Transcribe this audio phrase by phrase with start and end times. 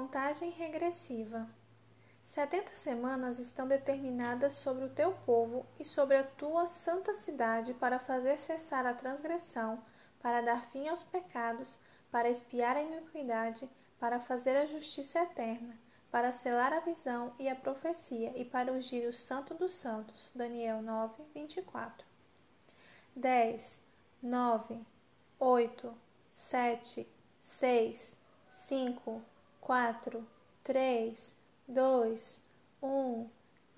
[0.00, 1.46] Contagem regressiva.
[2.24, 7.98] Setenta semanas estão determinadas sobre o teu povo e sobre a tua santa cidade para
[7.98, 9.84] fazer cessar a transgressão,
[10.22, 11.78] para dar fim aos pecados,
[12.10, 13.68] para espiar a iniquidade,
[13.98, 15.78] para fazer a justiça eterna,
[16.10, 20.30] para selar a visão e a profecia e para ungir o santo dos santos.
[20.34, 22.06] Daniel 9, 24.
[23.14, 23.82] 10,
[24.22, 24.80] 9,
[25.38, 25.94] 8,
[26.32, 27.06] 7,
[27.42, 28.16] 6,
[28.48, 29.22] 5,
[29.60, 30.26] 4,
[30.64, 31.34] 3,
[31.68, 32.42] 2,
[32.82, 33.28] 1,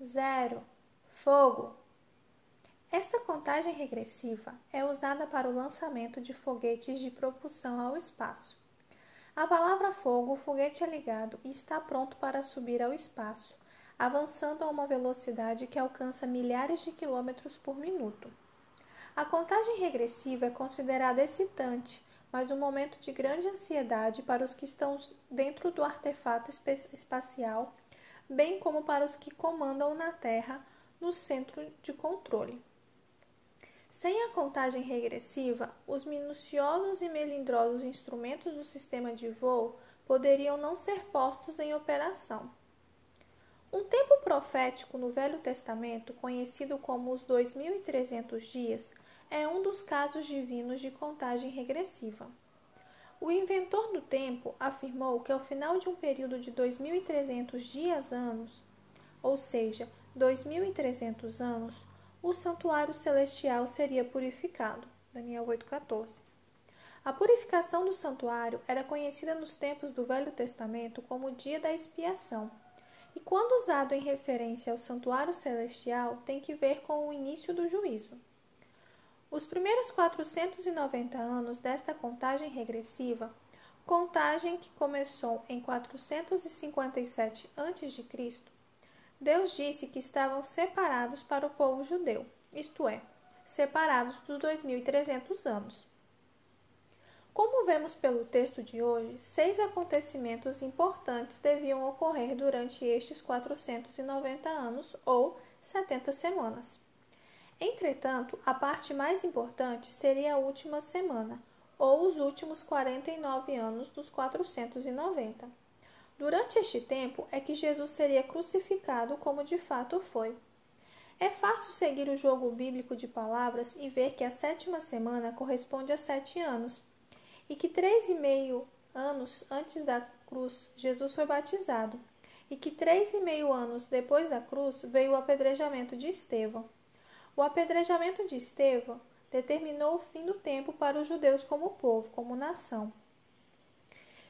[0.01, 0.63] 0,
[1.09, 1.75] fogo!
[2.89, 8.57] Esta contagem regressiva é usada para o lançamento de foguetes de propulsão ao espaço.
[9.35, 13.55] A palavra fogo, o foguete é ligado e está pronto para subir ao espaço,
[13.99, 18.31] avançando a uma velocidade que alcança milhares de quilômetros por minuto.
[19.15, 24.65] A contagem regressiva é considerada excitante, mas um momento de grande ansiedade para os que
[24.65, 24.97] estão
[25.29, 26.49] dentro do artefato
[26.91, 27.75] espacial,
[28.27, 30.65] bem como para os que comandam na Terra
[30.99, 32.59] no centro de controle.
[33.91, 40.75] Sem a contagem regressiva, os minuciosos e melindrosos instrumentos do sistema de voo poderiam não
[40.75, 42.49] ser postos em operação.
[43.71, 48.95] Um tempo profético no Velho Testamento, conhecido como os 2300 dias,
[49.33, 52.29] é um dos casos divinos de contagem regressiva.
[53.19, 58.63] O inventor do tempo afirmou que ao final de um período de 2300 dias-anos,
[59.23, 61.75] ou seja, 2300 anos,
[62.21, 64.87] o santuário celestial seria purificado.
[65.11, 66.21] Daniel 8,14.
[67.03, 71.73] A purificação do santuário era conhecida nos tempos do Velho Testamento como o dia da
[71.73, 72.51] expiação,
[73.15, 77.67] e quando usado em referência ao santuário celestial, tem que ver com o início do
[77.67, 78.15] juízo.
[79.33, 83.33] Os primeiros 490 anos desta contagem regressiva,
[83.83, 88.43] contagem que começou em 457 a.C.,
[89.19, 93.01] Deus disse que estavam separados para o povo judeu, isto é,
[93.43, 95.87] separados dos 2300 anos.
[97.33, 104.95] Como vemos pelo texto de hoje, seis acontecimentos importantes deviam ocorrer durante estes 490 anos
[105.03, 106.79] ou 70 semanas.
[107.59, 111.41] Entretanto, a parte mais importante seria a última semana,
[111.77, 115.47] ou os últimos 49 anos dos 490.
[116.17, 120.35] Durante este tempo é que Jesus seria crucificado, como de fato foi.
[121.19, 125.91] É fácil seguir o jogo bíblico de palavras e ver que a sétima semana corresponde
[125.91, 126.85] a sete anos,
[127.49, 131.99] e que três e meio anos antes da cruz Jesus foi batizado,
[132.49, 136.69] e que três e meio anos depois da cruz veio o apedrejamento de Estevão.
[137.35, 139.01] O apedrejamento de Estevão
[139.31, 142.93] determinou o fim do tempo para os judeus como povo, como nação.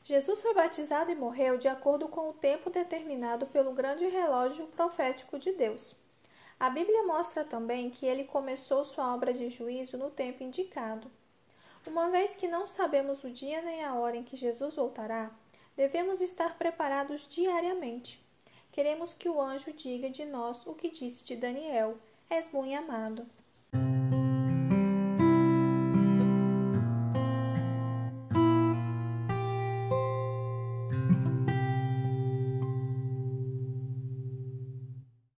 [0.05, 5.37] Jesus foi batizado e morreu de acordo com o tempo determinado pelo grande relógio profético
[5.37, 5.95] de Deus.
[6.59, 11.11] A Bíblia mostra também que ele começou sua obra de juízo no tempo indicado.
[11.85, 15.31] Uma vez que não sabemos o dia nem a hora em que Jesus voltará,
[15.75, 18.25] devemos estar preparados diariamente.
[18.71, 21.97] Queremos que o anjo diga de nós o que disse de Daniel:
[22.29, 23.25] És muito amado.